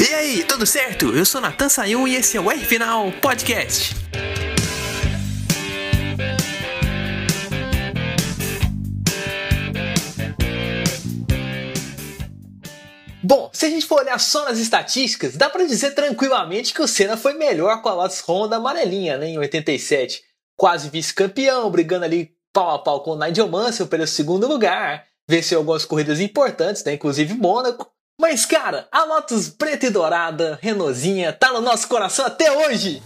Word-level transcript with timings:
E 0.00 0.14
aí, 0.14 0.44
tudo 0.44 0.64
certo? 0.64 1.14
Eu 1.14 1.26
sou 1.26 1.42
Natan 1.42 1.68
Sayun 1.68 2.08
e 2.08 2.14
esse 2.14 2.34
é 2.34 2.40
o 2.40 2.50
R 2.50 2.64
Final 2.64 3.12
Podcast. 3.20 3.94
Bom, 13.22 13.50
se 13.52 13.66
a 13.66 13.68
gente 13.68 13.84
for 13.84 14.00
olhar 14.00 14.18
só 14.18 14.46
nas 14.46 14.58
estatísticas, 14.58 15.36
dá 15.36 15.50
para 15.50 15.66
dizer 15.66 15.90
tranquilamente 15.90 16.72
que 16.72 16.80
o 16.80 16.88
Senna 16.88 17.18
foi 17.18 17.34
melhor 17.34 17.82
com 17.82 17.90
a 17.90 17.94
Lotus 17.94 18.22
Honda 18.26 18.56
amarelinha, 18.56 19.18
né, 19.18 19.26
em 19.26 19.38
87. 19.38 20.22
Quase 20.56 20.88
vice-campeão, 20.88 21.70
brigando 21.70 22.06
ali 22.06 22.30
pau 22.54 22.70
a 22.70 22.78
pau 22.78 23.02
com 23.02 23.10
o 23.10 23.18
Nigel 23.18 23.48
Mansell 23.48 23.86
pelo 23.86 24.06
segundo 24.06 24.48
lugar. 24.48 25.04
Venceu 25.28 25.58
algumas 25.58 25.84
corridas 25.84 26.20
importantes, 26.20 26.82
né, 26.84 26.94
inclusive 26.94 27.34
Mônaco. 27.34 27.86
Mas, 28.20 28.44
cara, 28.44 28.86
a 28.92 29.02
Lotus 29.04 29.48
preta 29.48 29.86
e 29.86 29.90
dourada, 29.90 30.58
Renaultzinha, 30.60 31.32
tá 31.32 31.54
no 31.54 31.62
nosso 31.62 31.88
coração 31.88 32.26
até 32.26 32.52
hoje! 32.52 33.02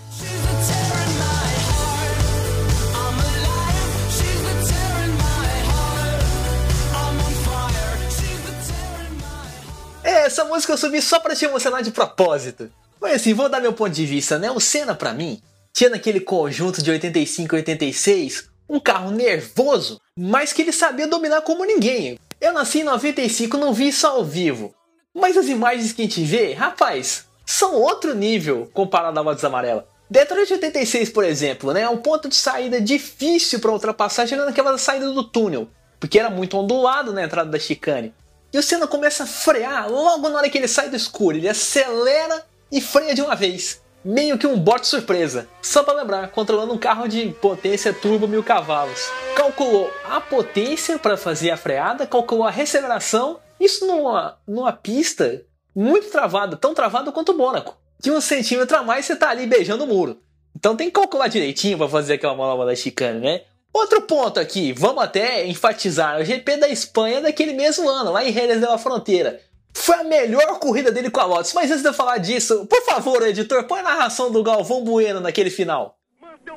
É, 10.02 10.26
essa 10.26 10.44
música 10.46 10.72
eu 10.72 10.76
subi 10.76 11.00
só 11.00 11.20
pra 11.20 11.36
te 11.36 11.44
emocionar 11.44 11.80
de 11.80 11.92
propósito. 11.92 12.68
Mas 13.00 13.14
assim, 13.14 13.32
vou 13.32 13.48
dar 13.48 13.60
meu 13.60 13.72
ponto 13.72 13.92
de 13.92 14.04
vista, 14.04 14.36
né? 14.36 14.50
O 14.50 14.58
Senna, 14.58 14.96
pra 14.96 15.14
mim, 15.14 15.40
tinha 15.72 15.90
naquele 15.90 16.18
conjunto 16.18 16.82
de 16.82 16.90
85 16.90 17.54
e 17.54 17.58
86 17.58 18.48
um 18.68 18.80
carro 18.80 19.12
nervoso, 19.12 20.00
mas 20.18 20.52
que 20.52 20.62
ele 20.62 20.72
sabia 20.72 21.06
dominar 21.06 21.42
como 21.42 21.64
ninguém. 21.64 22.18
Eu 22.40 22.52
nasci 22.52 22.80
em 22.80 22.84
95, 22.84 23.56
não 23.56 23.72
vi 23.72 23.88
isso 23.88 24.08
ao 24.08 24.24
vivo. 24.24 24.74
Mas 25.14 25.36
as 25.36 25.46
imagens 25.46 25.92
que 25.92 26.02
a 26.02 26.04
gente 26.06 26.24
vê, 26.24 26.52
rapaz, 26.54 27.26
são 27.46 27.74
outro 27.74 28.16
nível 28.16 28.68
comparado 28.74 29.16
à 29.16 29.22
Lotus 29.22 29.44
Amarela. 29.44 29.86
Detroit 30.10 30.52
86, 30.52 31.10
por 31.10 31.24
exemplo, 31.24 31.72
né, 31.72 31.82
é 31.82 31.88
um 31.88 31.98
ponto 31.98 32.28
de 32.28 32.34
saída 32.34 32.80
difícil 32.80 33.60
para 33.60 33.70
ultrapassar, 33.70 34.26
chegando 34.26 34.46
naquela 34.46 34.76
saída 34.76 35.08
do 35.10 35.22
túnel, 35.22 35.68
porque 36.00 36.18
era 36.18 36.28
muito 36.28 36.58
ondulado 36.58 37.12
na 37.12 37.22
entrada 37.22 37.48
da 37.48 37.58
chicane. 37.60 38.12
E 38.52 38.58
o 38.58 38.62
Senna 38.62 38.88
começa 38.88 39.22
a 39.22 39.26
frear 39.26 39.88
logo 39.88 40.28
na 40.28 40.38
hora 40.38 40.50
que 40.50 40.58
ele 40.58 40.68
sai 40.68 40.88
do 40.88 40.96
escuro, 40.96 41.36
ele 41.36 41.48
acelera 41.48 42.44
e 42.70 42.80
freia 42.80 43.14
de 43.14 43.22
uma 43.22 43.36
vez. 43.36 43.82
Meio 44.04 44.36
que 44.36 44.46
um 44.46 44.58
bote 44.58 44.86
surpresa. 44.86 45.48
Só 45.62 45.82
para 45.82 45.94
lembrar, 45.94 46.28
controlando 46.28 46.74
um 46.74 46.78
carro 46.78 47.08
de 47.08 47.28
potência 47.40 47.92
turbo 47.92 48.28
mil 48.28 48.42
cavalos. 48.42 49.08
Calculou 49.34 49.90
a 50.04 50.20
potência 50.20 50.98
para 50.98 51.16
fazer 51.16 51.50
a 51.50 51.56
freada, 51.56 52.06
calculou 52.06 52.46
a 52.46 52.50
receleração 52.50 53.38
isso 53.60 53.86
numa, 53.86 54.38
numa 54.46 54.72
pista 54.72 55.42
muito 55.74 56.10
travada, 56.10 56.56
tão 56.56 56.74
travada 56.74 57.12
quanto 57.12 57.32
o 57.32 57.36
Mônaco. 57.36 57.76
De 57.98 58.10
um 58.10 58.20
centímetro 58.20 58.76
a 58.76 58.82
mais 58.82 59.06
você 59.06 59.16
tá 59.16 59.30
ali 59.30 59.46
beijando 59.46 59.84
o 59.84 59.86
muro. 59.86 60.20
Então 60.54 60.76
tem 60.76 60.88
que 60.88 60.94
calcular 60.94 61.28
direitinho 61.28 61.78
para 61.78 61.88
fazer 61.88 62.14
aquela 62.14 62.34
manobra 62.34 62.66
da 62.66 62.76
chicane, 62.76 63.20
né? 63.20 63.42
Outro 63.72 64.02
ponto 64.02 64.38
aqui, 64.38 64.72
vamos 64.72 65.02
até 65.02 65.44
enfatizar, 65.46 66.20
o 66.20 66.24
GP 66.24 66.58
da 66.58 66.68
Espanha 66.68 67.20
daquele 67.20 67.52
mesmo 67.52 67.88
ano, 67.88 68.12
lá 68.12 68.24
em 68.24 68.32
Jerez 68.32 68.60
de 68.60 68.66
la 68.66 68.78
Fronteira. 68.78 69.40
Foi 69.76 69.96
a 69.96 70.04
melhor 70.04 70.60
corrida 70.60 70.92
dele 70.92 71.10
com 71.10 71.20
a 71.20 71.24
Lotus. 71.24 71.52
Mas 71.52 71.70
antes 71.70 71.82
de 71.82 71.88
eu 71.88 71.92
falar 71.92 72.18
disso, 72.18 72.64
por 72.66 72.80
favor, 72.82 73.20
editor, 73.26 73.64
põe 73.64 73.80
a 73.80 73.82
narração 73.82 74.30
do 74.30 74.42
Galvão 74.44 74.84
Bueno 74.84 75.18
naquele 75.18 75.50
final. 75.50 75.98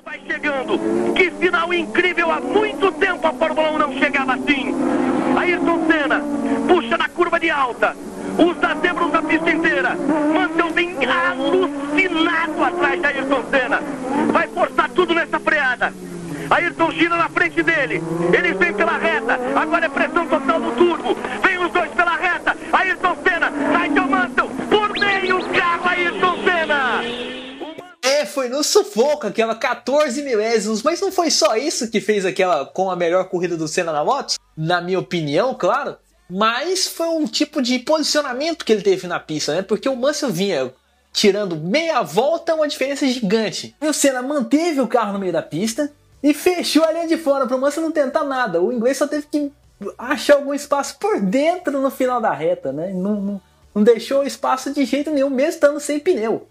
Vai 0.08 0.22
chegando. 0.26 0.80
Que 1.14 1.30
final 1.32 1.74
incrível! 1.74 2.32
Há 2.32 2.40
muito 2.40 2.94
tempo 2.94 3.28
a 3.28 3.34
Fórmula 3.34 3.72
1 3.72 3.78
não 3.78 3.92
chegava 4.00 4.36
assim. 4.36 4.74
Ayrton 5.38 5.86
Senna 5.86 6.24
puxa 6.66 6.98
na 6.98 7.10
curva 7.10 7.38
de 7.38 7.50
alta. 7.50 7.94
Os 8.38 8.56
dezembros 8.56 9.12
da 9.12 9.22
pista 9.22 9.52
inteira. 9.52 9.98
Vem 10.74 10.96
alucinado 11.06 12.64
atrás 12.64 13.02
de 13.02 13.06
Ayrton 13.06 13.44
Senna. 13.52 13.82
Vai 14.32 14.48
forçar 14.48 14.90
tudo 14.92 15.14
nessa 15.14 15.42
freada. 15.42 15.94
Ayrton 16.52 16.92
gira 16.92 17.18
na 17.18 17.28
frente 17.28 17.62
dele. 17.62 18.02
Ele 18.32 18.54
vem 18.54 18.74
pela 18.74 18.98
reta. 18.98 19.38
Agora 19.58 19.88
é 19.88 19.90
pressão 19.90 20.26
total 20.26 20.37
sufoco, 28.68 29.28
aquela 29.28 29.56
14 29.56 30.22
milésimos, 30.22 30.84
mas 30.84 31.02
não 31.02 31.12
foi 31.12 31.32
só 31.32 31.56
isso 31.56 31.90
que 31.90 32.02
fez 32.02 32.26
aquela 32.26 32.66
com 32.66 32.92
a 32.92 32.96
melhor 32.96 33.26
corrida 33.30 33.58
do 33.58 33.68
Senna 33.68 33.92
na 33.92 34.02
Lotus, 34.02 34.38
na 34.56 34.82
minha 34.82 35.00
opinião, 35.00 35.54
claro, 35.54 35.98
mas 36.30 36.88
foi 36.88 37.08
um 37.08 37.26
tipo 37.26 37.62
de 37.62 37.80
posicionamento 37.80 38.66
que 38.66 38.74
ele 38.74 38.82
teve 38.82 39.08
na 39.08 39.20
pista, 39.20 39.56
né? 39.56 39.62
Porque 39.62 39.88
o 39.88 39.96
Mansell 39.96 40.30
vinha 40.30 40.74
tirando 41.14 41.56
meia 41.56 42.02
volta, 42.02 42.54
uma 42.54 42.68
diferença 42.68 43.08
gigante. 43.08 43.76
E 43.82 43.88
o 43.88 43.94
Senna 43.94 44.22
manteve 44.22 44.82
o 44.82 44.88
carro 44.88 45.14
no 45.14 45.20
meio 45.20 45.34
da 45.34 45.42
pista 45.42 45.92
e 46.22 46.34
fechou 46.34 46.84
a 46.84 46.92
linha 46.92 47.08
de 47.08 47.18
fora 47.18 47.48
para 47.48 47.56
o 47.56 47.60
Mansell 47.60 47.84
não 47.84 47.92
tentar 47.92 48.24
nada. 48.24 48.62
O 48.62 48.72
inglês 48.72 48.98
só 48.98 49.08
teve 49.08 49.26
que 49.32 49.52
achar 49.98 50.36
algum 50.36 50.54
espaço 50.54 50.98
por 51.00 51.20
dentro 51.20 51.82
no 51.82 51.90
final 51.90 52.20
da 52.20 52.34
reta, 52.34 52.72
né? 52.72 52.92
Não, 52.94 53.22
não, 53.22 53.42
não 53.74 53.84
deixou 53.84 54.24
espaço 54.24 54.74
de 54.74 54.84
jeito 54.86 55.10
nenhum, 55.12 55.30
mesmo 55.30 55.52
estando 55.52 55.80
sem 55.80 56.00
pneu 56.00 56.48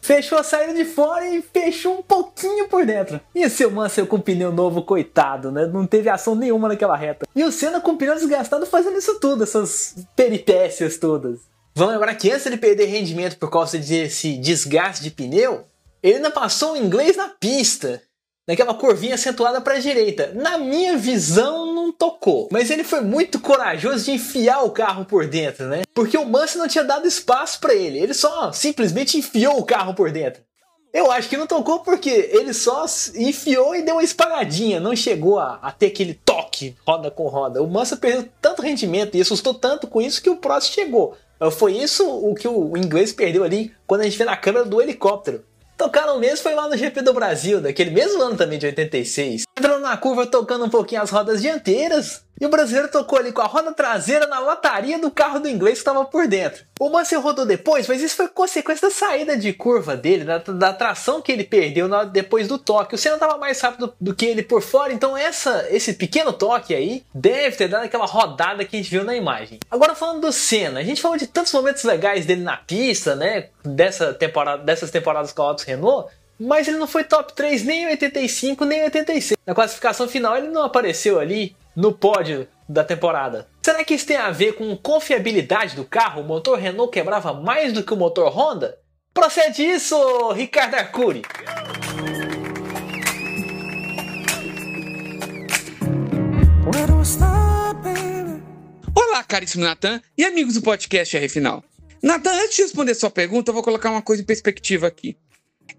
fechou 0.00 0.38
a 0.38 0.42
saída 0.42 0.74
de 0.74 0.84
fora 0.84 1.28
e 1.28 1.42
fechou 1.42 1.98
um 1.98 2.02
pouquinho 2.02 2.68
por 2.68 2.84
dentro. 2.84 3.20
E 3.34 3.44
o 3.44 3.50
seu 3.50 3.70
Mansell 3.70 4.06
com 4.06 4.20
pneu 4.20 4.52
novo, 4.52 4.82
coitado, 4.82 5.50
né? 5.50 5.66
Não 5.66 5.86
teve 5.86 6.08
ação 6.08 6.34
nenhuma 6.34 6.68
naquela 6.68 6.96
reta. 6.96 7.26
E 7.34 7.44
o 7.44 7.52
Senna 7.52 7.80
com 7.80 7.96
pneu 7.96 8.14
desgastado 8.14 8.66
fazendo 8.66 8.98
isso 8.98 9.18
tudo, 9.20 9.44
essas 9.44 9.96
peripécias 10.16 10.96
todas. 10.98 11.40
Vamos 11.74 11.94
lembrar 11.94 12.14
que 12.14 12.30
antes 12.30 12.50
de 12.50 12.56
perder 12.56 12.86
rendimento 12.86 13.38
por 13.38 13.50
causa 13.50 13.78
desse 13.78 14.36
desgaste 14.36 15.02
de 15.02 15.10
pneu, 15.10 15.64
ele 16.02 16.16
ainda 16.16 16.30
passou 16.30 16.72
o 16.72 16.76
inglês 16.76 17.16
na 17.16 17.28
pista 17.28 18.02
naquela 18.46 18.74
curvinha 18.74 19.14
acentuada 19.14 19.60
para 19.60 19.74
a 19.74 19.78
direita. 19.78 20.32
Na 20.34 20.58
minha 20.58 20.96
visão, 20.96 21.59
não 21.90 21.92
tocou. 21.92 22.48
Mas 22.50 22.70
ele 22.70 22.84
foi 22.84 23.00
muito 23.00 23.40
corajoso 23.40 24.04
de 24.04 24.12
enfiar 24.12 24.62
o 24.62 24.70
carro 24.70 25.04
por 25.04 25.26
dentro, 25.26 25.66
né? 25.66 25.82
Porque 25.92 26.16
o 26.16 26.24
Mansell 26.24 26.60
não 26.60 26.68
tinha 26.68 26.84
dado 26.84 27.06
espaço 27.06 27.60
para 27.60 27.74
ele. 27.74 27.98
Ele 27.98 28.14
só 28.14 28.52
simplesmente 28.52 29.18
enfiou 29.18 29.58
o 29.58 29.64
carro 29.64 29.94
por 29.94 30.10
dentro. 30.10 30.42
Eu 30.92 31.10
acho 31.12 31.28
que 31.28 31.36
não 31.36 31.46
tocou 31.46 31.80
porque 31.80 32.10
ele 32.32 32.52
só 32.52 32.84
enfiou 33.14 33.76
e 33.76 33.82
deu 33.82 33.94
uma 33.94 34.02
espagadinha, 34.02 34.80
não 34.80 34.96
chegou 34.96 35.38
a, 35.38 35.60
a 35.62 35.70
ter 35.70 35.86
aquele 35.86 36.14
toque 36.14 36.74
roda 36.84 37.12
com 37.12 37.28
roda. 37.28 37.62
O 37.62 37.68
Mansell 37.68 37.98
perdeu 37.98 38.28
tanto 38.42 38.60
rendimento 38.60 39.16
e 39.16 39.20
assustou 39.20 39.54
tanto 39.54 39.86
com 39.86 40.00
isso 40.00 40.20
que 40.20 40.30
o 40.30 40.36
Prost 40.36 40.74
chegou. 40.74 41.16
Foi 41.52 41.74
isso 41.74 42.04
o 42.06 42.34
que 42.34 42.48
o 42.48 42.76
inglês 42.76 43.12
perdeu 43.12 43.44
ali 43.44 43.72
quando 43.86 44.00
a 44.00 44.04
gente 44.04 44.18
vê 44.18 44.24
na 44.24 44.36
câmera 44.36 44.64
do 44.64 44.82
helicóptero. 44.82 45.44
Tocaram 45.78 46.18
mesmo 46.18 46.42
foi 46.42 46.54
lá 46.54 46.68
no 46.68 46.76
GP 46.76 47.00
do 47.00 47.14
Brasil, 47.14 47.58
daquele 47.58 47.90
mesmo 47.90 48.20
ano 48.20 48.36
também 48.36 48.58
de 48.58 48.66
86. 48.66 49.44
Entrando 49.60 49.82
na 49.82 49.94
curva 49.94 50.26
tocando 50.26 50.64
um 50.64 50.70
pouquinho 50.70 51.02
as 51.02 51.10
rodas 51.10 51.42
dianteiras, 51.42 52.24
e 52.40 52.46
o 52.46 52.48
brasileiro 52.48 52.88
tocou 52.88 53.18
ali 53.18 53.30
com 53.30 53.42
a 53.42 53.46
roda 53.46 53.70
traseira 53.74 54.26
na 54.26 54.38
lataria 54.38 54.98
do 54.98 55.10
carro 55.10 55.38
do 55.38 55.50
inglês 55.50 55.74
que 55.74 55.80
estava 55.80 56.02
por 56.02 56.26
dentro. 56.26 56.64
O 56.80 56.88
Mansell 56.88 57.20
rodou 57.20 57.44
depois, 57.44 57.86
mas 57.86 58.00
isso 58.00 58.16
foi 58.16 58.26
consequência 58.28 58.88
da 58.88 58.94
saída 58.94 59.36
de 59.36 59.52
curva 59.52 59.94
dele, 59.94 60.24
da, 60.24 60.38
da 60.38 60.72
tração 60.72 61.20
que 61.20 61.30
ele 61.30 61.44
perdeu 61.44 61.88
na, 61.88 62.04
depois 62.04 62.48
do 62.48 62.56
toque. 62.56 62.94
O 62.94 62.98
Senna 62.98 63.16
estava 63.16 63.36
mais 63.36 63.60
rápido 63.60 63.92
do 64.00 64.14
que 64.14 64.24
ele 64.24 64.42
por 64.42 64.62
fora, 64.62 64.94
então 64.94 65.14
essa, 65.14 65.66
esse 65.68 65.92
pequeno 65.92 66.32
toque 66.32 66.74
aí 66.74 67.04
deve 67.14 67.54
ter 67.56 67.68
dado 67.68 67.84
aquela 67.84 68.06
rodada 68.06 68.64
que 68.64 68.76
a 68.76 68.78
gente 68.78 68.90
viu 68.90 69.04
na 69.04 69.14
imagem. 69.14 69.60
Agora 69.70 69.94
falando 69.94 70.22
do 70.22 70.32
Senna, 70.32 70.80
a 70.80 70.84
gente 70.84 71.02
falou 71.02 71.18
de 71.18 71.26
tantos 71.26 71.52
momentos 71.52 71.84
legais 71.84 72.24
dele 72.24 72.40
na 72.40 72.56
pista, 72.56 73.14
né? 73.14 73.48
Dessa 73.62 74.14
temporada, 74.14 74.62
dessas 74.62 74.90
temporadas 74.90 75.32
com 75.32 75.42
a 75.42 75.48
Autos 75.48 75.64
Renault 75.64 76.10
mas 76.40 76.66
ele 76.66 76.78
não 76.78 76.86
foi 76.86 77.04
top 77.04 77.34
3 77.34 77.64
nem 77.64 77.82
em 77.82 77.86
85 77.88 78.64
nem 78.64 78.80
em 78.80 78.84
86. 78.84 79.36
Na 79.46 79.54
classificação 79.54 80.08
final 80.08 80.38
ele 80.38 80.48
não 80.48 80.62
apareceu 80.62 81.20
ali 81.20 81.54
no 81.76 81.92
pódio 81.92 82.48
da 82.66 82.82
temporada. 82.82 83.46
Será 83.62 83.84
que 83.84 83.92
isso 83.92 84.06
tem 84.06 84.16
a 84.16 84.30
ver 84.30 84.54
com 84.54 84.74
confiabilidade 84.74 85.76
do 85.76 85.84
carro? 85.84 86.22
O 86.22 86.24
motor 86.24 86.58
Renault 86.58 86.90
quebrava 86.90 87.34
mais 87.34 87.74
do 87.74 87.82
que 87.82 87.92
o 87.92 87.96
motor 87.96 88.34
Honda? 88.34 88.78
Procede 89.12 89.62
isso, 89.62 90.32
Ricardo 90.32 90.76
Arcuri! 90.76 91.22
Olá, 98.94 99.24
caríssimo 99.24 99.64
Natan 99.64 100.00
e 100.16 100.24
amigos 100.24 100.54
do 100.54 100.62
podcast 100.62 101.14
R 101.14 101.28
Final. 101.28 101.62
Natan, 102.02 102.32
antes 102.32 102.56
de 102.56 102.62
responder 102.62 102.94
sua 102.94 103.10
pergunta, 103.10 103.50
eu 103.50 103.54
vou 103.54 103.62
colocar 103.62 103.90
uma 103.90 104.00
coisa 104.00 104.22
em 104.22 104.24
perspectiva 104.24 104.86
aqui. 104.86 105.18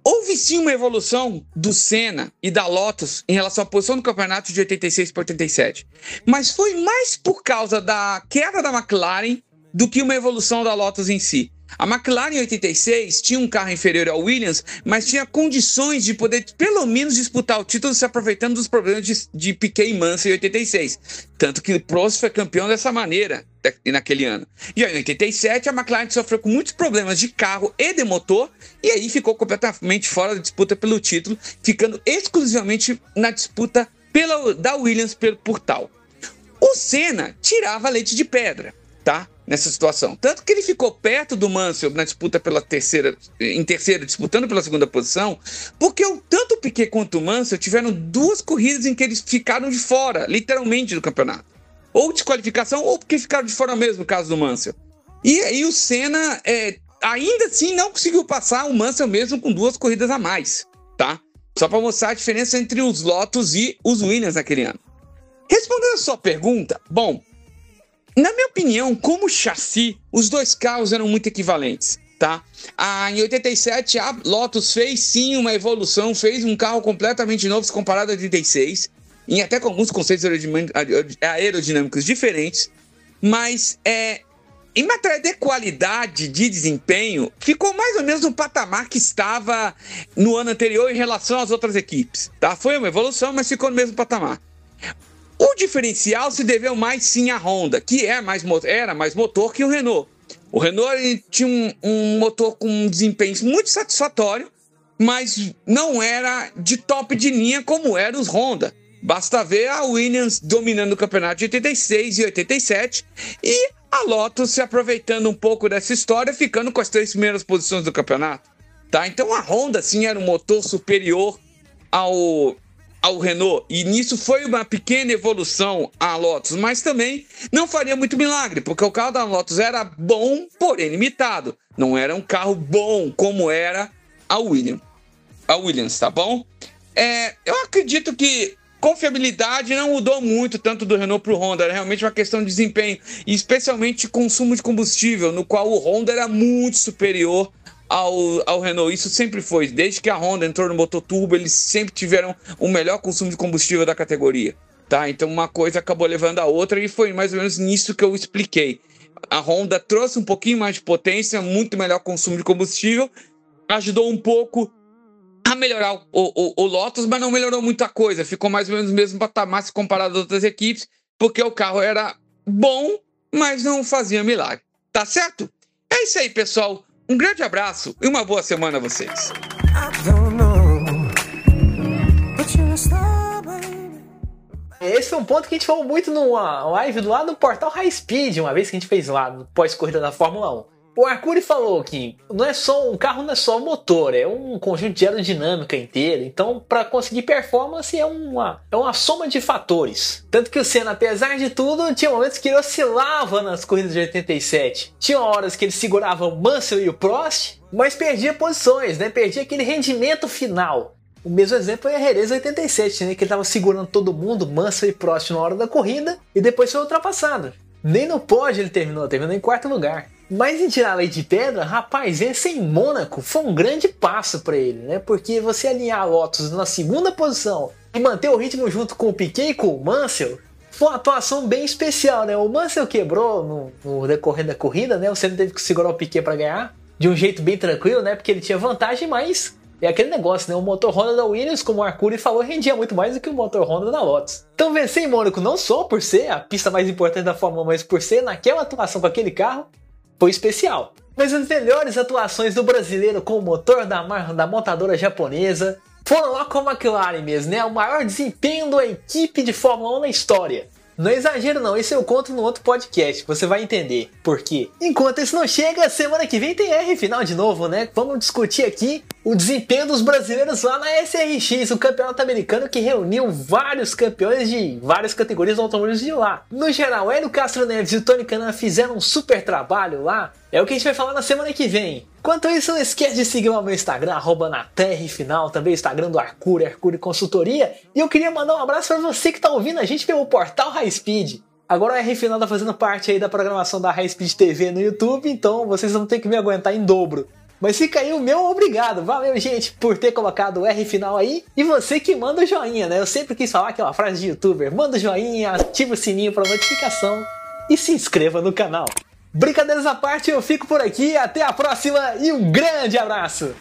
Houve 0.03 0.37
sim 0.37 0.59
uma 0.59 0.71
evolução 0.71 1.45
do 1.55 1.73
Senna 1.73 2.31
e 2.41 2.49
da 2.49 2.67
Lotus 2.67 3.23
em 3.27 3.33
relação 3.33 3.63
à 3.63 3.65
posição 3.65 3.95
do 3.95 4.03
campeonato 4.03 4.51
de 4.51 4.59
86 4.59 5.11
para 5.11 5.21
87. 5.21 5.87
Mas 6.25 6.51
foi 6.51 6.75
mais 6.75 7.17
por 7.17 7.43
causa 7.43 7.81
da 7.81 8.21
queda 8.29 8.61
da 8.61 8.71
McLaren 8.71 9.37
do 9.73 9.87
que 9.87 10.01
uma 10.01 10.15
evolução 10.15 10.63
da 10.63 10.73
Lotus 10.73 11.09
em 11.09 11.19
si. 11.19 11.51
A 11.77 11.85
McLaren 11.85 12.35
em 12.35 12.39
86 12.39 13.21
tinha 13.21 13.39
um 13.39 13.47
carro 13.47 13.71
inferior 13.71 14.09
ao 14.09 14.21
Williams, 14.21 14.63
mas 14.85 15.05
tinha 15.07 15.25
condições 15.25 16.03
de 16.03 16.13
poder 16.13 16.45
pelo 16.57 16.85
menos 16.85 17.15
disputar 17.15 17.59
o 17.59 17.65
título 17.65 17.93
se 17.93 18.05
aproveitando 18.05 18.55
dos 18.55 18.67
problemas 18.67 19.05
de, 19.05 19.27
de 19.33 19.53
Piquet 19.53 19.89
e 19.89 19.93
Mansell 19.93 20.31
em 20.31 20.35
86. 20.35 20.99
Tanto 21.37 21.61
que 21.61 21.79
Prost 21.79 22.19
foi 22.19 22.29
campeão 22.29 22.67
dessa 22.67 22.91
maneira 22.91 23.45
naquele 23.85 24.25
ano. 24.25 24.45
E 24.75 24.83
aí, 24.83 24.93
em 24.93 24.97
87, 24.97 25.69
a 25.69 25.73
McLaren 25.73 26.09
sofreu 26.09 26.39
com 26.39 26.49
muitos 26.49 26.73
problemas 26.73 27.19
de 27.19 27.29
carro 27.29 27.73
e 27.77 27.93
de 27.93 28.03
motor, 28.03 28.49
e 28.83 28.91
aí 28.91 29.09
ficou 29.09 29.35
completamente 29.35 30.07
fora 30.09 30.35
da 30.35 30.41
disputa 30.41 30.75
pelo 30.75 30.99
título, 30.99 31.37
ficando 31.63 32.01
exclusivamente 32.05 33.01
na 33.15 33.31
disputa 33.31 33.87
pela, 34.11 34.53
da 34.53 34.75
Williams 34.75 35.13
por, 35.13 35.35
por 35.37 35.59
tal. 35.59 35.89
O 36.59 36.75
Senna 36.75 37.35
tirava 37.41 37.89
leite 37.89 38.15
de 38.15 38.23
pedra, 38.23 38.73
tá? 39.03 39.27
Nessa 39.51 39.69
situação. 39.69 40.15
Tanto 40.15 40.45
que 40.45 40.53
ele 40.53 40.61
ficou 40.61 40.93
perto 40.93 41.35
do 41.35 41.49
Mansell 41.49 41.89
na 41.89 42.05
disputa 42.05 42.39
pela 42.39 42.61
terceira, 42.61 43.17
em 43.37 43.61
terceira, 43.65 44.05
disputando 44.05 44.47
pela 44.47 44.61
segunda 44.61 44.87
posição, 44.87 45.37
porque 45.77 46.05
o, 46.05 46.21
tanto 46.29 46.53
o 46.53 46.57
Piquet 46.57 46.87
quanto 46.87 47.17
o 47.17 47.21
Mansell 47.21 47.57
tiveram 47.57 47.91
duas 47.91 48.39
corridas 48.39 48.85
em 48.85 48.95
que 48.95 49.03
eles 49.03 49.19
ficaram 49.19 49.69
de 49.69 49.77
fora, 49.77 50.25
literalmente, 50.25 50.95
do 50.95 51.01
campeonato. 51.01 51.43
Ou 51.91 52.13
desqualificação, 52.13 52.81
ou 52.81 52.97
porque 52.97 53.19
ficaram 53.19 53.45
de 53.45 53.51
fora 53.51 53.75
mesmo, 53.75 53.99
no 53.99 54.05
caso 54.05 54.29
do 54.29 54.37
Mansell. 54.37 54.73
E 55.21 55.41
aí 55.41 55.65
o 55.65 55.71
Senna, 55.73 56.39
é, 56.45 56.79
ainda 57.03 57.47
assim, 57.47 57.75
não 57.75 57.91
conseguiu 57.91 58.23
passar 58.23 58.67
o 58.67 58.73
Mansell 58.73 59.09
mesmo 59.09 59.41
com 59.41 59.51
duas 59.51 59.75
corridas 59.75 60.09
a 60.09 60.17
mais, 60.17 60.65
tá? 60.97 61.19
Só 61.59 61.67
para 61.67 61.81
mostrar 61.81 62.11
a 62.11 62.13
diferença 62.13 62.57
entre 62.57 62.81
os 62.81 63.01
Lotus 63.01 63.53
e 63.53 63.77
os 63.83 64.01
Williams 64.01 64.35
naquele 64.35 64.63
ano. 64.63 64.79
Respondendo 65.49 65.95
a 65.95 65.97
sua 65.97 66.17
pergunta, 66.17 66.79
bom, 66.89 67.21
na 68.15 68.31
minha 68.33 68.47
opinião, 68.47 68.95
como 68.95 69.29
chassi, 69.29 69.97
os 70.11 70.29
dois 70.29 70.53
carros 70.53 70.91
eram 70.91 71.07
muito 71.07 71.27
equivalentes, 71.27 71.97
tá? 72.19 72.43
Ah, 72.77 73.11
em 73.11 73.21
87, 73.21 73.97
a 73.99 74.15
Lotus 74.25 74.73
fez 74.73 74.99
sim 74.99 75.37
uma 75.37 75.53
evolução, 75.53 76.13
fez 76.13 76.43
um 76.43 76.55
carro 76.55 76.81
completamente 76.81 77.47
novo 77.47 77.65
se 77.65 77.71
comparado 77.71 78.11
a 78.11 78.15
86, 78.15 78.89
e 79.27 79.41
até 79.41 79.59
com 79.59 79.69
alguns 79.69 79.91
conceitos 79.91 80.25
aerodinâmicos 81.21 82.03
diferentes, 82.03 82.69
mas 83.21 83.79
é, 83.85 84.21
em 84.75 84.83
matéria 84.83 85.19
de 85.19 85.33
qualidade 85.35 86.27
de 86.27 86.49
desempenho, 86.49 87.31
ficou 87.39 87.73
mais 87.73 87.97
ou 87.97 88.03
menos 88.03 88.21
no 88.21 88.33
patamar 88.33 88.89
que 88.89 88.97
estava 88.97 89.73
no 90.15 90.35
ano 90.35 90.49
anterior 90.51 90.91
em 90.91 90.95
relação 90.95 91.39
às 91.39 91.51
outras 91.51 91.75
equipes, 91.75 92.31
tá? 92.39 92.55
Foi 92.55 92.77
uma 92.77 92.87
evolução, 92.87 93.31
mas 93.31 93.47
ficou 93.47 93.69
no 93.69 93.75
mesmo 93.75 93.95
patamar. 93.95 94.41
O 95.43 95.55
diferencial 95.55 96.29
se 96.29 96.43
deveu 96.43 96.75
mais 96.75 97.03
sim 97.03 97.31
à 97.31 97.37
Honda, 97.39 97.81
que 97.81 98.05
é 98.05 98.21
mais, 98.21 98.43
era 98.63 98.93
mais 98.93 99.15
motor 99.15 99.51
que 99.51 99.63
o 99.63 99.67
Renault. 99.67 100.07
O 100.51 100.59
Renault 100.59 101.23
tinha 101.31 101.47
um, 101.47 101.73
um 101.81 102.19
motor 102.19 102.55
com 102.57 102.69
um 102.69 102.87
desempenho 102.87 103.35
muito 103.41 103.67
satisfatório, 103.67 104.51
mas 104.99 105.51
não 105.65 105.99
era 105.99 106.51
de 106.55 106.77
top 106.77 107.15
de 107.15 107.31
linha 107.31 107.63
como 107.63 107.97
eram 107.97 108.21
os 108.21 108.27
Honda. 108.27 108.71
Basta 109.01 109.43
ver 109.43 109.67
a 109.69 109.83
Williams 109.83 110.39
dominando 110.39 110.93
o 110.93 110.97
campeonato 110.97 111.37
de 111.37 111.45
86 111.45 112.19
e 112.19 112.25
87 112.25 113.03
e 113.43 113.71
a 113.89 114.03
Lotus 114.03 114.51
se 114.51 114.61
aproveitando 114.61 115.27
um 115.27 115.33
pouco 115.33 115.67
dessa 115.67 115.91
história, 115.91 116.35
ficando 116.35 116.71
com 116.71 116.81
as 116.81 116.89
três 116.89 117.09
primeiras 117.09 117.41
posições 117.41 117.83
do 117.83 117.91
campeonato. 117.91 118.47
Tá? 118.91 119.07
Então 119.07 119.33
a 119.33 119.41
Honda 119.41 119.81
sim 119.81 120.05
era 120.05 120.19
um 120.19 120.23
motor 120.23 120.61
superior 120.63 121.39
ao 121.91 122.55
ao 123.01 123.17
Renault. 123.17 123.65
E 123.69 123.83
nisso 123.83 124.17
foi 124.17 124.45
uma 124.45 124.63
pequena 124.63 125.11
evolução 125.11 125.91
à 125.99 126.15
Lotus, 126.15 126.51
mas 126.51 126.81
também 126.81 127.25
não 127.51 127.67
faria 127.67 127.95
muito 127.95 128.17
milagre, 128.17 128.61
porque 128.61 128.83
o 128.83 128.91
carro 128.91 129.11
da 129.11 129.23
Lotus 129.23 129.59
era 129.59 129.83
bom, 129.83 130.47
porém 130.59 130.89
limitado. 130.89 131.57
Não 131.77 131.97
era 131.97 132.15
um 132.15 132.21
carro 132.21 132.53
bom 132.53 133.11
como 133.11 133.49
era 133.49 133.89
a 134.29 134.37
Williams. 134.37 134.81
A 135.47 135.55
Williams, 135.55 135.97
tá 135.97 136.09
bom? 136.09 136.45
É, 136.95 137.35
eu 137.45 137.55
acredito 137.63 138.13
que 138.13 138.55
confiabilidade 138.79 139.75
não 139.75 139.91
mudou 139.91 140.19
muito 140.21 140.57
tanto 140.57 140.85
do 140.85 140.97
Renault 140.97 141.23
para 141.23 141.33
o 141.33 141.37
Honda, 141.37 141.63
era 141.63 141.73
realmente 141.73 142.03
uma 142.03 142.11
questão 142.11 142.39
de 142.39 142.47
desempenho, 142.47 142.97
e 143.25 143.33
especialmente 143.33 144.07
consumo 144.07 144.55
de 144.55 144.63
combustível, 144.63 145.31
no 145.31 145.45
qual 145.45 145.69
o 145.69 145.77
Honda 145.77 146.11
era 146.11 146.27
muito 146.27 146.77
superior 146.77 147.51
ao, 147.91 148.41
ao 148.45 148.61
Renault. 148.61 148.93
Isso 148.93 149.09
sempre 149.09 149.41
foi. 149.41 149.67
Desde 149.67 149.99
que 149.99 150.09
a 150.09 150.15
Honda 150.15 150.45
entrou 150.45 150.69
no 150.69 150.73
motor 150.73 151.01
turbo, 151.01 151.35
eles 151.35 151.51
sempre 151.51 151.93
tiveram 151.93 152.33
o 152.57 152.69
melhor 152.69 152.99
consumo 152.99 153.29
de 153.29 153.35
combustível 153.35 153.85
da 153.85 153.93
categoria. 153.93 154.55
Tá? 154.87 155.09
Então 155.09 155.27
uma 155.27 155.49
coisa 155.49 155.79
acabou 155.79 156.07
levando 156.07 156.39
a 156.39 156.45
outra 156.45 156.79
e 156.79 156.87
foi 156.87 157.11
mais 157.11 157.33
ou 157.33 157.39
menos 157.39 157.57
nisso 157.57 157.93
que 157.93 158.03
eu 158.03 158.15
expliquei. 158.15 158.79
A 159.29 159.39
Honda 159.39 159.77
trouxe 159.77 160.17
um 160.17 160.23
pouquinho 160.23 160.57
mais 160.57 160.75
de 160.75 160.81
potência, 160.81 161.41
muito 161.41 161.77
melhor 161.77 161.99
consumo 161.99 162.37
de 162.37 162.43
combustível, 162.43 163.09
ajudou 163.67 164.09
um 164.09 164.17
pouco 164.17 164.71
a 165.43 165.53
melhorar 165.53 165.93
o, 165.93 166.01
o, 166.13 166.53
o 166.63 166.65
Lotus, 166.65 167.05
mas 167.05 167.19
não 167.19 167.29
melhorou 167.29 167.61
muita 167.61 167.89
coisa. 167.89 168.23
Ficou 168.23 168.49
mais 168.49 168.69
ou 168.69 168.75
menos 168.75 168.89
no 168.89 168.95
mesmo 168.95 169.19
patamar 169.19 169.63
se 169.63 169.71
comparado 169.71 170.15
a 170.15 170.21
outras 170.21 170.45
equipes, 170.45 170.87
porque 171.19 171.43
o 171.43 171.51
carro 171.51 171.81
era 171.81 172.15
bom, 172.47 172.97
mas 173.33 173.63
não 173.63 173.83
fazia 173.83 174.23
milagre. 174.23 174.63
Tá 174.93 175.05
certo? 175.05 175.49
É 175.89 176.03
isso 176.03 176.19
aí, 176.19 176.29
pessoal. 176.29 176.85
Um 177.11 177.17
grande 177.17 177.43
abraço 177.43 177.93
e 178.01 178.07
uma 178.07 178.23
boa 178.23 178.41
semana 178.41 178.77
a 178.77 178.79
vocês. 178.79 179.33
Esse 184.79 185.09
foi 185.09 185.19
um 185.19 185.25
ponto 185.25 185.49
que 185.49 185.55
a 185.55 185.57
gente 185.57 185.67
falou 185.67 185.83
muito 185.83 186.09
numa 186.09 186.63
live 186.69 187.01
lado 187.01 187.25
do 187.25 187.35
portal 187.35 187.69
High 187.69 187.91
Speed, 187.91 188.37
uma 188.37 188.53
vez 188.53 188.69
que 188.69 188.77
a 188.77 188.79
gente 188.79 188.87
fez 188.87 189.09
lá 189.09 189.29
no 189.29 189.43
pós-corrida 189.47 189.99
da 189.99 190.13
Fórmula 190.13 190.61
1. 190.61 190.80
O 190.93 191.05
Arcuri 191.05 191.41
falou 191.41 191.81
que 191.85 192.17
não 192.29 192.43
é 192.43 192.53
só 192.53 192.91
um 192.91 192.97
carro 192.97 193.23
não 193.23 193.31
é 193.31 193.35
só 193.35 193.59
motor, 193.59 194.13
é 194.13 194.27
um 194.27 194.59
conjunto 194.59 194.93
de 194.93 195.07
aerodinâmica 195.07 195.77
inteiro. 195.77 196.23
Então, 196.23 196.63
para 196.67 196.83
conseguir 196.83 197.21
performance 197.21 197.97
é 197.97 198.05
uma 198.05 198.61
é 198.69 198.75
uma 198.75 198.91
soma 198.91 199.27
de 199.27 199.39
fatores. 199.39 200.25
Tanto 200.29 200.51
que 200.51 200.59
o 200.59 200.65
Senna, 200.65 200.91
apesar 200.91 201.37
de 201.37 201.49
tudo, 201.49 201.93
tinha 201.95 202.11
momentos 202.11 202.37
que 202.37 202.49
ele 202.49 202.57
oscilava 202.57 203.41
nas 203.41 203.63
corridas 203.63 203.93
de 203.93 203.99
87. 203.99 204.93
Tinha 204.99 205.19
horas 205.19 205.55
que 205.55 205.63
ele 205.63 205.71
segurava 205.71 206.27
o 206.27 206.35
Mansell 206.35 206.81
e 206.81 206.89
o 206.89 206.93
Prost, 206.93 207.61
mas 207.71 207.95
perdia 207.95 208.33
posições, 208.33 208.97
né? 208.97 209.09
Perdia 209.09 209.43
aquele 209.43 209.63
rendimento 209.63 210.27
final. 210.27 210.97
O 211.23 211.29
mesmo 211.29 211.55
exemplo 211.55 211.89
é 211.89 211.95
a 211.95 211.99
Jerez 211.99 212.31
87, 212.31 213.05
né? 213.05 213.15
Que 213.15 213.23
ele 213.23 213.27
estava 213.27 213.43
segurando 213.45 213.87
todo 213.87 214.13
mundo, 214.13 214.45
Mansell 214.45 214.89
e 214.89 214.93
Prost 214.93 215.31
na 215.31 215.39
hora 215.39 215.55
da 215.55 215.67
corrida, 215.69 216.19
e 216.35 216.41
depois 216.41 216.69
foi 216.69 216.81
ultrapassado. 216.81 217.53
Nem 217.81 218.07
no 218.07 218.19
pódio 218.19 218.61
ele 218.61 218.69
terminou, 218.69 219.07
terminou 219.07 219.33
em 219.33 219.39
quarto 219.39 219.69
lugar. 219.69 220.09
Mas 220.33 220.61
em 220.61 220.69
tirar 220.69 220.93
a 220.93 220.95
lei 220.95 221.09
de 221.09 221.23
pedra, 221.23 221.65
rapaz, 221.65 222.19
vencer 222.19 222.53
em 222.53 222.61
Mônaco 222.61 223.21
foi 223.21 223.41
um 223.41 223.53
grande 223.53 223.89
passo 223.89 224.39
para 224.39 224.55
ele, 224.55 224.79
né? 224.79 224.97
Porque 224.97 225.41
você 225.41 225.67
alinhar 225.67 225.99
a 225.99 226.05
Lotus 226.05 226.51
na 226.51 226.65
segunda 226.65 227.11
posição 227.11 227.69
e 227.93 227.99
manter 227.99 228.29
o 228.29 228.37
ritmo 228.37 228.71
junto 228.71 228.95
com 228.95 229.09
o 229.09 229.13
Piquet 229.13 229.49
e 229.49 229.53
com 229.53 229.75
o 229.75 229.83
Mansell 229.83 230.39
foi 230.71 230.87
uma 230.87 230.95
atuação 230.95 231.49
bem 231.49 231.65
especial, 231.65 232.25
né? 232.25 232.37
O 232.37 232.47
Mansell 232.47 232.87
quebrou 232.87 233.43
no, 233.43 233.71
no 233.83 234.07
decorrer 234.07 234.45
da 234.45 234.55
corrida, 234.55 234.97
né? 234.97 235.09
Você 235.09 235.27
não 235.27 235.35
teve 235.35 235.53
que 235.53 235.61
segurar 235.61 235.89
o 235.89 235.95
Piquet 235.95 236.21
para 236.21 236.37
ganhar 236.37 236.75
de 236.97 237.09
um 237.09 237.15
jeito 237.15 237.41
bem 237.41 237.57
tranquilo, 237.57 238.01
né? 238.01 238.15
Porque 238.15 238.31
ele 238.31 238.39
tinha 238.39 238.57
vantagem, 238.57 239.09
mas 239.09 239.57
é 239.81 239.87
aquele 239.89 240.09
negócio, 240.09 240.49
né? 240.49 240.55
O 240.55 240.61
motor 240.61 240.97
Honda 240.97 241.17
da 241.17 241.25
Williams, 241.25 241.61
como 241.61 241.81
o 241.81 241.83
Arcuri 241.83 242.17
falou, 242.17 242.41
rendia 242.41 242.73
muito 242.73 242.95
mais 242.95 243.15
do 243.15 243.19
que 243.19 243.29
o 243.29 243.33
motor 243.33 243.67
Honda 243.67 243.91
da 243.91 244.01
Lotus. 244.01 244.45
Então 244.55 244.71
vencer 244.71 245.03
em 245.03 245.07
Mônaco 245.07 245.41
não 245.41 245.57
só 245.57 245.83
por 245.83 246.01
ser 246.01 246.29
a 246.29 246.39
pista 246.39 246.71
mais 246.71 246.87
importante 246.87 247.25
da 247.25 247.33
Fórmula 247.33 247.63
1, 247.63 247.65
mas 247.65 247.83
por 247.83 248.01
ser 248.01 248.21
naquela 248.21 248.61
atuação 248.61 249.01
com 249.01 249.07
aquele 249.07 249.31
carro, 249.31 249.65
foi 250.21 250.29
especial. 250.29 250.93
Mas 251.17 251.33
as 251.33 251.47
melhores 251.47 251.97
atuações 251.97 252.53
do 252.53 252.61
brasileiro 252.61 253.23
com 253.23 253.39
o 253.39 253.41
motor 253.41 253.87
da, 253.87 254.03
da 254.03 254.45
montadora 254.45 254.95
japonesa 254.95 255.79
foram 256.05 256.33
lá 256.33 256.45
com 256.45 256.59
a 256.59 256.73
McLaren 256.73 257.23
mesmo, 257.23 257.49
né? 257.49 257.65
O 257.65 257.71
maior 257.71 258.05
desempenho 258.05 258.69
da 258.69 258.85
equipe 258.85 259.41
de 259.41 259.51
Fórmula 259.51 259.97
1 259.97 260.01
na 260.01 260.07
história. 260.09 260.69
Não 261.01 261.09
é 261.09 261.15
exagero 261.15 261.59
não, 261.59 261.75
isso 261.75 261.95
eu 261.95 262.03
conto 262.03 262.31
no 262.31 262.43
outro 262.43 262.63
podcast, 262.63 263.25
você 263.25 263.47
vai 263.47 263.63
entender 263.63 264.11
por 264.21 264.39
quê. 264.43 264.69
Enquanto 264.79 265.19
isso 265.19 265.35
não 265.35 265.47
chega, 265.47 265.89
semana 265.89 266.27
que 266.27 266.37
vem 266.37 266.53
tem 266.53 266.71
R 266.71 266.95
final 266.95 267.23
de 267.23 267.33
novo, 267.33 267.67
né? 267.67 267.89
Vamos 267.95 268.19
discutir 268.19 268.65
aqui 268.65 269.03
o 269.23 269.33
desempenho 269.33 269.87
dos 269.87 270.03
brasileiros 270.03 270.61
lá 270.61 270.77
na 270.77 271.01
SRX, 271.01 271.71
o 271.71 271.77
campeonato 271.79 272.21
americano 272.21 272.69
que 272.69 272.79
reuniu 272.79 273.31
vários 273.31 273.95
campeões 273.95 274.47
de 274.47 274.77
várias 274.79 275.15
categorias 275.15 275.57
de 275.57 275.63
automóveis 275.63 276.01
de 276.01 276.11
lá. 276.11 276.45
No 276.51 276.71
geral, 276.71 277.11
Hélio 277.11 277.31
Castro 277.31 277.65
Neves 277.65 277.93
e 277.93 277.97
o 277.97 278.01
Tony 278.01 278.23
Canan 278.23 278.53
fizeram 278.53 278.95
um 278.95 279.01
super 279.01 279.43
trabalho 279.43 280.03
lá, 280.03 280.31
é 280.51 280.61
o 280.61 280.67
que 280.67 280.73
a 280.73 280.75
gente 280.75 280.83
vai 280.83 280.93
falar 280.93 281.13
na 281.13 281.23
semana 281.23 281.51
que 281.51 281.67
vem. 281.67 282.05
Quanto 282.21 282.47
isso, 282.49 282.71
não 282.71 282.79
esquece 282.79 283.15
de 283.15 283.25
seguir 283.25 283.49
o 283.49 283.61
meu 283.63 283.73
Instagram, 283.73 284.13
arroba 284.13 284.47
na 284.47 284.67
Final, 285.09 285.49
também 285.49 285.73
Instagram 285.73 286.11
do 286.11 286.19
Arcuri, 286.19 286.67
Arcuri 286.67 286.99
Consultoria. 286.99 287.73
E 287.95 287.99
eu 287.99 288.07
queria 288.07 288.29
mandar 288.29 288.55
um 288.55 288.61
abraço 288.61 288.89
para 288.89 288.99
você 288.99 289.31
que 289.31 289.39
está 289.39 289.49
ouvindo 289.49 289.79
a 289.79 289.85
gente 289.85 290.05
pelo 290.05 290.25
portal 290.27 290.69
High 290.69 290.91
Speed. 290.91 291.39
Agora 291.67 291.93
o 291.93 291.95
R 291.95 292.15
Final 292.15 292.39
tá 292.39 292.47
fazendo 292.47 292.73
parte 292.75 293.09
aí 293.09 293.17
da 293.17 293.27
programação 293.27 293.81
da 293.81 293.89
High 293.89 294.09
Speed 294.09 294.33
TV 294.33 294.71
no 294.71 294.79
YouTube, 294.79 295.29
então 295.29 295.65
vocês 295.65 295.93
vão 295.93 296.05
ter 296.05 296.19
que 296.19 296.27
me 296.27 296.35
aguentar 296.35 296.75
em 296.75 296.85
dobro. 296.85 297.27
Mas 297.59 297.77
fica 297.77 297.99
aí 297.99 298.13
o 298.13 298.19
meu 298.19 298.45
obrigado. 298.45 299.03
Valeu, 299.03 299.35
gente, 299.39 299.71
por 299.73 299.97
ter 299.97 300.11
colocado 300.11 300.61
o 300.61 300.65
R 300.65 300.85
final 300.85 301.17
aí. 301.17 301.43
E 301.55 301.63
você 301.63 301.99
que 301.99 302.15
manda 302.15 302.41
o 302.41 302.45
joinha, 302.45 302.87
né? 302.87 302.99
Eu 302.99 303.05
sempre 303.05 303.35
quis 303.35 303.51
falar 303.51 303.69
aquela 303.69 303.93
frase 303.93 304.21
de 304.21 304.27
youtuber. 304.29 304.73
Manda 304.73 304.97
o 304.97 304.99
joinha, 304.99 305.51
ativa 305.51 305.93
o 305.93 305.97
sininho 305.97 306.33
para 306.33 306.49
notificação 306.49 307.23
e 307.69 307.77
se 307.77 307.91
inscreva 307.91 308.41
no 308.41 308.51
canal. 308.51 308.85
Brincadeiras 309.33 309.85
à 309.85 309.95
parte, 309.95 310.29
eu 310.29 310.41
fico 310.41 310.67
por 310.67 310.81
aqui. 310.81 311.15
Até 311.15 311.41
a 311.41 311.53
próxima 311.53 312.15
e 312.19 312.31
um 312.31 312.51
grande 312.51 312.97
abraço! 312.97 313.55